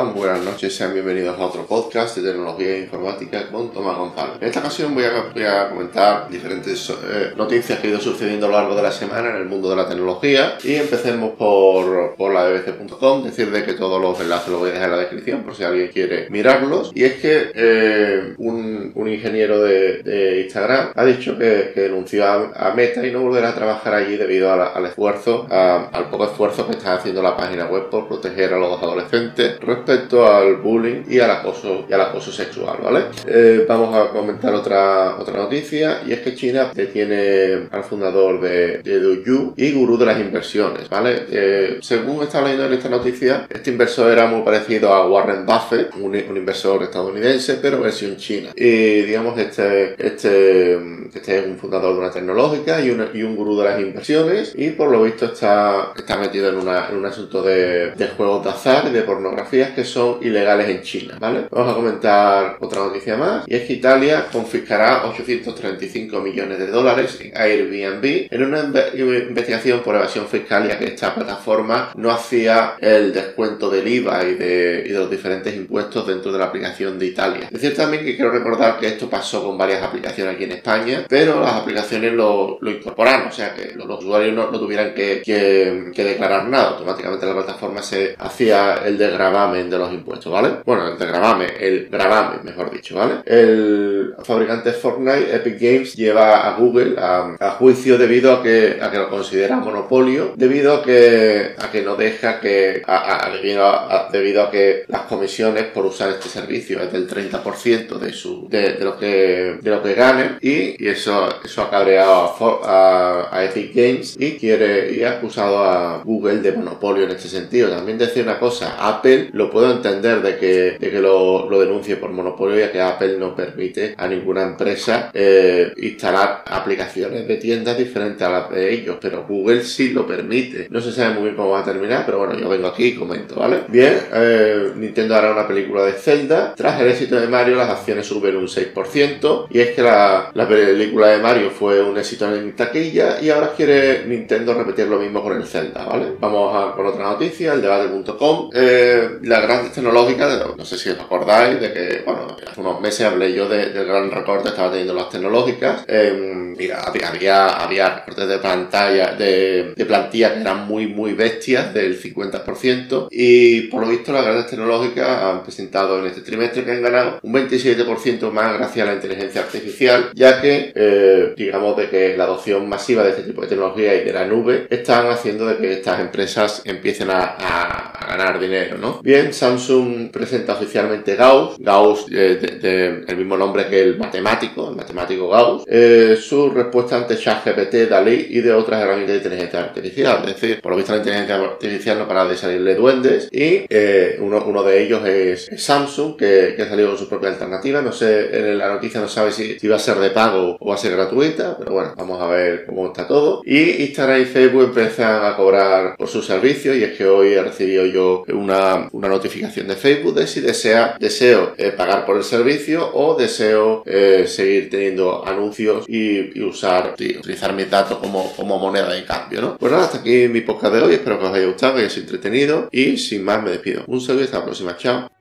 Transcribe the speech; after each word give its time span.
Hola, 0.00 0.12
buenas 0.12 0.42
noches, 0.42 0.74
sean 0.74 0.94
bienvenidos 0.94 1.38
a 1.38 1.44
otro 1.44 1.66
podcast 1.66 2.16
de 2.16 2.30
tecnología 2.30 2.68
e 2.68 2.78
informática 2.80 3.48
con 3.48 3.70
Tomás 3.70 3.98
González. 3.98 4.36
En 4.40 4.48
esta 4.48 4.60
ocasión 4.60 4.94
voy 4.94 5.04
a, 5.04 5.68
comentar 5.68 6.26
diferentes 6.30 6.88
eh, 6.88 7.34
noticias 7.36 7.78
que 7.78 7.86
han 7.86 7.92
ido 7.92 8.00
sucediendo 8.00 8.46
a 8.46 8.48
lo 8.48 8.56
largo 8.56 8.74
de 8.74 8.82
la 8.82 8.92
semana 8.92 9.28
en 9.28 9.36
el 9.36 9.44
mundo 9.44 9.68
de 9.68 9.76
la 9.76 9.86
tecnología 9.86 10.56
y 10.64 10.76
empecemos 10.76 11.32
por, 11.32 12.14
por 12.16 12.32
la 12.32 12.48
bbc.com, 12.48 13.24
decir 13.24 13.50
de 13.50 13.62
que 13.62 13.74
todos 13.74 14.00
los 14.00 14.18
enlaces 14.20 14.48
los 14.48 14.60
voy 14.60 14.70
a 14.70 14.72
dejar 14.72 14.88
en 14.88 14.96
la 14.96 15.00
descripción 15.02 15.42
por 15.42 15.54
si 15.54 15.64
alguien 15.64 15.88
quiere 15.88 16.30
mirarlos. 16.30 16.92
Y 16.94 17.04
es 17.04 17.14
que 17.16 17.52
eh, 17.54 18.34
un, 18.38 18.94
ingeniero 19.06 19.60
de, 19.60 20.40
Instagram 20.44 20.92
ha 20.94 21.04
dicho 21.04 21.36
que, 21.36 21.72
denunció 21.74 22.24
a, 22.24 22.72
Meta 22.74 23.06
y 23.06 23.10
no 23.10 23.20
volverá 23.20 23.50
a 23.50 23.54
trabajar 23.54 23.92
allí 23.92 24.16
debido 24.16 24.50
al 24.50 24.86
esfuerzo, 24.86 25.46
al 25.50 26.08
poco 26.08 26.24
esfuerzo 26.24 26.66
que 26.66 26.72
está 26.72 26.94
haciendo 26.94 27.20
la 27.20 27.36
página 27.36 27.66
web 27.66 27.90
por 27.90 28.08
proteger 28.08 28.54
a 28.54 28.58
los 28.58 28.80
adolescentes 28.80 29.58
respecto 29.60 29.89
al 29.90 30.56
bullying 30.56 31.02
y 31.08 31.18
al 31.20 31.30
acoso 31.30 32.32
sexual, 32.32 32.78
¿vale? 32.82 33.04
Eh, 33.26 33.64
vamos 33.68 33.94
a 33.94 34.10
comentar 34.10 34.54
otra, 34.54 35.16
otra 35.18 35.38
noticia 35.38 36.02
y 36.06 36.12
es 36.12 36.20
que 36.20 36.34
China 36.34 36.70
detiene 36.74 37.68
al 37.70 37.84
fundador 37.84 38.40
de, 38.40 38.78
de 38.78 39.00
Douyu 39.00 39.54
y 39.56 39.72
gurú 39.72 39.96
de 39.96 40.06
las 40.06 40.20
inversiones, 40.20 40.88
¿vale? 40.88 41.26
Eh, 41.30 41.78
según 41.82 42.22
está 42.22 42.40
leyendo 42.42 42.66
en 42.66 42.72
esta 42.74 42.88
noticia, 42.88 43.46
este 43.48 43.70
inversor 43.70 44.10
era 44.10 44.26
muy 44.26 44.42
parecido 44.42 44.92
a 44.92 45.08
Warren 45.08 45.46
Buffett, 45.46 45.94
un, 45.96 46.14
inversor 46.14 46.82
estadounidense, 46.82 47.58
pero 47.60 47.80
versión 47.80 48.16
china. 48.16 48.50
Y 48.56 49.02
digamos 49.02 49.38
este, 49.38 49.94
este, 49.98 50.74
este 51.14 51.38
es 51.38 51.46
un 51.46 51.56
fundador 51.56 51.94
de 51.94 52.00
una 52.00 52.10
tecnológica 52.10 52.80
y, 52.80 52.88
y 53.14 53.22
un 53.22 53.36
gurú 53.36 53.58
de 53.58 53.64
las 53.64 53.80
inversiones 53.80 54.52
y 54.54 54.70
por 54.70 54.90
lo 54.90 55.02
visto 55.02 55.26
está, 55.26 55.92
está 55.96 56.16
metido 56.16 56.48
en, 56.48 56.56
una, 56.56 56.88
un 56.92 57.04
asunto 57.04 57.42
de, 57.42 57.92
de 57.92 58.08
juegos 58.08 58.44
de 58.44 58.50
azar 58.50 58.86
y 58.88 58.92
de 58.92 59.02
pornografías 59.02 59.70
que 59.70 59.79
son 59.84 60.18
ilegales 60.22 60.68
en 60.68 60.82
China, 60.82 61.16
¿vale? 61.20 61.46
Vamos 61.50 61.72
a 61.72 61.76
comentar 61.76 62.56
otra 62.60 62.80
noticia 62.80 63.16
más 63.16 63.44
y 63.46 63.54
es 63.54 63.64
que 63.64 63.74
Italia 63.74 64.26
confiscará 64.30 65.06
835 65.06 66.20
millones 66.20 66.58
de 66.58 66.66
dólares 66.66 67.18
en 67.20 67.36
Airbnb 67.36 68.28
en 68.30 68.44
una 68.44 68.60
investigación 68.60 69.80
por 69.80 69.94
evasión 69.94 70.26
fiscal 70.26 70.68
ya 70.68 70.78
que 70.78 70.86
esta 70.86 71.14
plataforma 71.14 71.92
no 71.96 72.10
hacía 72.10 72.74
el 72.80 73.12
descuento 73.12 73.70
del 73.70 73.86
IVA 73.86 74.24
y 74.24 74.34
de, 74.34 74.86
los 74.90 75.10
diferentes 75.10 75.54
impuestos 75.54 76.06
dentro 76.06 76.32
de 76.32 76.38
la 76.38 76.46
aplicación 76.46 76.98
de 76.98 77.06
Italia. 77.06 77.48
Es 77.50 77.60
cierto 77.60 77.82
también 77.82 78.04
que 78.04 78.16
quiero 78.16 78.30
recordar 78.30 78.78
que 78.78 78.88
esto 78.88 79.08
pasó 79.08 79.44
con 79.44 79.56
varias 79.56 79.82
aplicaciones 79.82 80.34
aquí 80.34 80.44
en 80.44 80.52
España, 80.52 81.04
pero 81.08 81.40
las 81.40 81.54
aplicaciones 81.54 82.12
lo, 82.12 82.58
lo 82.60 82.70
incorporaron, 82.70 83.28
o 83.28 83.32
sea 83.32 83.54
que 83.54 83.72
los, 83.74 83.86
usuarios 84.00 84.34
no, 84.34 84.50
no 84.50 84.58
tuvieran 84.58 84.94
que, 84.94 85.22
que, 85.24 85.90
que 85.94 86.04
declarar 86.04 86.46
nada, 86.48 86.70
automáticamente 86.70 87.26
la 87.26 87.34
plataforma 87.34 87.82
se 87.82 88.14
hacía 88.18 88.80
el 88.84 88.98
desgravamen 88.98 89.69
de 89.70 89.78
los 89.78 89.92
impuestos, 89.92 90.32
¿vale? 90.32 90.56
Bueno, 90.64 90.88
el 90.88 90.98
desgravamen, 90.98 91.50
el 91.58 91.88
gravamen, 91.88 92.40
mejor 92.44 92.70
dicho, 92.70 92.96
¿vale? 92.96 93.14
El 93.24 94.14
fabricante 94.22 94.72
Fortnite, 94.72 95.34
Epic 95.34 95.60
Games, 95.60 95.94
lleva 95.94 96.46
a 96.46 96.56
Google 96.56 96.96
a, 96.98 97.56
juicio 97.58 97.98
debido 97.98 98.32
a 98.32 98.42
que, 98.42 98.78
a 98.80 98.90
que 98.90 98.98
lo 98.98 99.08
considera 99.08 99.56
monopolio, 99.56 100.32
debido 100.36 100.76
a 100.76 100.82
que, 100.82 101.54
a 101.58 101.70
que 101.70 101.82
no 101.82 101.96
deja 101.96 102.40
que, 102.40 102.82
debido, 103.32 104.42
a, 104.42 104.50
que 104.50 104.84
las 104.88 105.02
comisiones 105.02 105.64
por 105.64 105.86
usar 105.86 106.10
este 106.10 106.28
servicio 106.28 106.80
es 106.80 106.92
del 106.92 107.08
30% 107.08 107.98
de 107.98 108.12
su, 108.12 108.48
de, 108.48 108.78
lo 108.80 108.98
que, 108.98 109.58
de 109.60 109.70
lo 109.70 109.82
que 109.82 109.94
ganen 109.94 110.38
y, 110.40 110.88
eso, 110.88 111.28
eso 111.44 111.62
ha 111.62 111.70
cabreado 111.70 112.34
a, 112.64 113.44
Epic 113.44 113.74
Games 113.74 114.16
y 114.18 114.32
quiere, 114.36 114.92
y 114.92 115.02
ha 115.02 115.12
acusado 115.12 115.64
a 115.64 116.02
Google 116.04 116.38
de 116.38 116.52
monopolio 116.52 117.04
en 117.04 117.10
este 117.10 117.28
sentido. 117.28 117.70
También 117.70 117.98
decir 117.98 118.24
una 118.24 118.38
cosa, 118.38 118.76
Apple 118.78 119.30
lo 119.32 119.50
puedo 119.60 119.74
entender 119.74 120.22
de 120.22 120.38
que, 120.38 120.78
de 120.80 120.90
que 120.90 121.00
lo, 121.00 121.50
lo, 121.50 121.60
denuncie 121.60 121.96
por 121.96 122.10
monopolio 122.10 122.58
ya 122.58 122.72
que 122.72 122.80
Apple 122.80 123.18
no 123.18 123.36
permite 123.36 123.94
a 123.94 124.08
ninguna 124.08 124.42
empresa 124.42 125.10
eh, 125.12 125.70
instalar 125.76 126.44
aplicaciones 126.46 127.28
de 127.28 127.36
tiendas 127.36 127.76
diferentes 127.76 128.26
a 128.26 128.30
las 128.30 128.50
de 128.50 128.72
ellos, 128.72 128.96
pero 128.98 129.26
Google 129.28 129.62
sí 129.62 129.90
lo 129.90 130.06
permite. 130.06 130.68
No 130.70 130.80
se 130.80 130.92
sabe 130.92 131.12
muy 131.12 131.24
bien 131.24 131.36
cómo 131.36 131.50
va 131.50 131.60
a 131.60 131.64
terminar, 131.64 132.04
pero 132.06 132.20
bueno, 132.20 132.38
yo 132.38 132.48
vengo 132.48 132.68
aquí 132.68 132.86
y 132.86 132.94
comento, 132.94 133.34
¿vale? 133.34 133.64
Bien, 133.68 133.98
eh, 134.14 134.72
Nintendo 134.76 135.14
hará 135.14 135.30
una 135.30 135.46
película 135.46 135.84
de 135.84 135.92
Zelda. 135.92 136.54
Tras 136.56 136.80
el 136.80 136.88
éxito 136.88 137.20
de 137.20 137.26
Mario, 137.26 137.56
las 137.56 137.68
acciones 137.68 138.06
suben 138.06 138.36
un 138.36 138.48
6%, 138.48 139.46
y 139.50 139.60
es 139.60 139.70
que 139.72 139.82
la, 139.82 140.30
la 140.32 140.48
película 140.48 141.08
de 141.08 141.18
Mario 141.18 141.50
fue 141.50 141.82
un 141.82 141.98
éxito 141.98 142.34
en 142.34 142.56
taquilla 142.56 143.20
y 143.20 143.28
ahora 143.28 143.52
quiere 143.54 144.06
Nintendo 144.06 144.54
repetir 144.54 144.86
lo 144.86 144.98
mismo 144.98 145.22
con 145.22 145.36
el 145.36 145.46
Zelda, 145.46 145.84
¿vale? 145.84 146.12
Vamos 146.18 146.56
a 146.56 146.74
con 146.74 146.86
otra 146.86 147.04
noticia, 147.04 147.52
el 147.52 147.60
debate.com. 147.60 148.50
Eh, 148.54 149.18
las 149.22 149.49
grandes 149.50 149.72
tecnológicas, 149.72 150.56
no 150.56 150.64
sé 150.64 150.78
si 150.78 150.90
os 150.90 151.00
acordáis 151.00 151.60
de 151.60 151.72
que, 151.72 152.02
bueno, 152.04 152.36
hace 152.48 152.60
unos 152.60 152.80
meses 152.80 153.06
hablé 153.06 153.32
yo 153.32 153.48
del 153.48 153.84
gran 153.84 154.10
recorte 154.10 154.44
que 154.44 154.48
estaba 154.50 154.70
teniendo 154.70 154.94
las 154.94 155.10
tecnológicas. 155.10 155.84
Em, 155.88 156.56
mira, 156.56 156.82
había, 156.82 157.48
había 157.48 157.96
recortes 157.96 158.28
de 158.28 158.38
pantalla, 158.38 159.12
de, 159.12 159.74
de 159.74 159.84
plantilla 159.86 160.34
que 160.34 160.40
eran 160.40 160.66
muy, 160.66 160.86
muy 160.86 161.14
bestias, 161.14 161.74
del 161.74 162.00
50%. 162.00 163.08
Y 163.10 163.62
por 163.62 163.82
lo 163.82 163.88
visto, 163.88 164.12
las 164.12 164.24
grandes 164.24 164.46
tecnológicas 164.46 165.08
han 165.08 165.42
presentado 165.42 165.98
en 165.98 166.06
este 166.06 166.20
trimestre 166.20 166.64
que 166.64 166.70
han 166.72 166.82
ganado 166.82 167.18
un 167.22 167.32
27% 167.32 168.30
más 168.30 168.56
gracias 168.56 168.86
a 168.86 168.90
la 168.90 168.94
inteligencia 168.94 169.40
artificial, 169.40 170.10
ya 170.14 170.40
que, 170.40 170.72
eh, 170.74 171.34
digamos, 171.36 171.76
de 171.76 171.88
que 171.88 172.16
la 172.16 172.24
adopción 172.24 172.68
masiva 172.68 173.02
de 173.02 173.10
este 173.10 173.22
tipo 173.22 173.42
de 173.42 173.48
tecnología 173.48 173.94
y 173.94 174.04
de 174.04 174.12
la 174.12 174.26
nube 174.26 174.66
están 174.70 175.08
haciendo 175.08 175.46
de 175.46 175.56
que 175.56 175.72
estas 175.72 176.00
empresas 176.00 176.62
empiecen 176.64 177.10
a, 177.10 177.36
ganar 178.10 178.40
dinero, 178.40 178.76
¿no? 178.76 179.00
Bien, 179.02 179.32
Samsung 179.40 180.10
presenta 180.10 180.52
oficialmente 180.52 181.16
Gauss, 181.16 181.56
Gauss 181.58 182.04
eh, 182.12 183.04
el 183.08 183.16
mismo 183.16 183.38
nombre 183.38 183.68
que 183.68 183.80
el 183.80 183.96
matemático, 183.96 184.68
el 184.68 184.76
matemático 184.76 185.30
Gauss, 185.30 185.64
eh, 185.66 186.18
su 186.20 186.50
respuesta 186.50 186.96
ante 186.96 187.16
ChatGPT, 187.16 187.88
DALI 187.88 188.26
y 188.28 188.40
de 188.42 188.52
otras 188.52 188.82
herramientas 188.82 189.14
de 189.14 189.16
inteligencia 189.16 189.60
artificial. 189.60 190.18
Es 190.26 190.34
decir, 190.34 190.60
por 190.60 190.72
lo 190.72 190.76
visto 190.76 190.92
la 190.92 190.98
inteligencia 190.98 191.36
artificial 191.36 191.98
no 191.98 192.06
para 192.06 192.26
de 192.26 192.36
salirle 192.36 192.74
duendes 192.74 193.30
y 193.32 193.64
eh, 193.70 194.18
uno, 194.20 194.44
uno, 194.46 194.62
de 194.62 194.82
ellos 194.82 195.06
es, 195.06 195.48
Samsung, 195.56 196.16
que, 196.16 196.52
que, 196.54 196.62
ha 196.62 196.68
salido 196.68 196.90
con 196.90 196.98
su 196.98 197.08
propia 197.08 197.30
alternativa. 197.30 197.80
No 197.80 197.92
sé, 197.92 198.50
en 198.50 198.58
la 198.58 198.68
noticia 198.68 199.00
no 199.00 199.08
sabe 199.08 199.32
si, 199.32 199.58
si 199.58 199.68
va 199.68 199.76
a 199.76 199.78
ser 199.78 199.96
de 200.00 200.10
pago 200.10 200.58
o 200.60 200.68
va 200.68 200.74
a 200.74 200.78
ser 200.78 200.92
gratuita, 200.92 201.56
pero 201.58 201.72
bueno, 201.72 201.94
vamos 201.96 202.20
a 202.20 202.26
ver 202.26 202.66
cómo 202.66 202.88
está 202.88 203.08
todo. 203.08 203.40
Y 203.46 203.84
Instagram 203.84 204.20
y 204.20 204.24
Facebook 204.26 204.64
empiezan 204.64 205.24
a 205.24 205.34
cobrar 205.34 205.96
por 205.96 206.08
sus 206.08 206.26
servicios 206.26 206.76
y 206.76 206.84
es 206.84 206.92
que 206.92 207.06
hoy 207.06 207.32
he 207.32 207.42
recibido 207.42 207.86
yo 207.86 208.24
una, 208.34 208.86
una 208.92 209.08
notificación 209.08 209.29
de 209.38 209.76
Facebook 209.76 210.14
de 210.14 210.26
si 210.26 210.40
desea, 210.40 210.96
deseo 210.98 211.54
eh, 211.56 211.70
pagar 211.70 212.04
por 212.04 212.16
el 212.16 212.24
servicio 212.24 212.90
o 212.92 213.16
deseo 213.16 213.82
eh, 213.86 214.24
seguir 214.26 214.70
teniendo 214.70 215.26
anuncios 215.26 215.84
y, 215.88 216.40
usar, 216.42 216.94
utilizar 216.94 217.52
mis 217.54 217.70
datos 217.70 217.98
como, 217.98 218.32
como 218.34 218.58
moneda 218.58 218.92
de 218.92 219.04
cambio, 219.04 219.40
¿no? 219.40 219.58
Pues 219.58 219.72
nada, 219.72 219.84
hasta 219.84 219.98
aquí 219.98 220.28
mi 220.28 220.40
podcast 220.40 220.74
de 220.74 220.82
hoy, 220.82 220.94
espero 220.94 221.18
que 221.18 221.26
os 221.26 221.34
haya 221.34 221.46
gustado, 221.46 221.74
que 221.74 221.80
haya 221.80 221.90
sido 221.90 222.04
entretenido 222.04 222.68
y 222.72 222.96
sin 222.96 223.24
más 223.24 223.42
me 223.42 223.50
despido. 223.50 223.84
Un 223.86 224.00
saludo 224.00 224.22
y 224.22 224.24
hasta 224.24 224.38
la 224.38 224.44
próxima, 224.44 224.76
chao. 224.76 225.19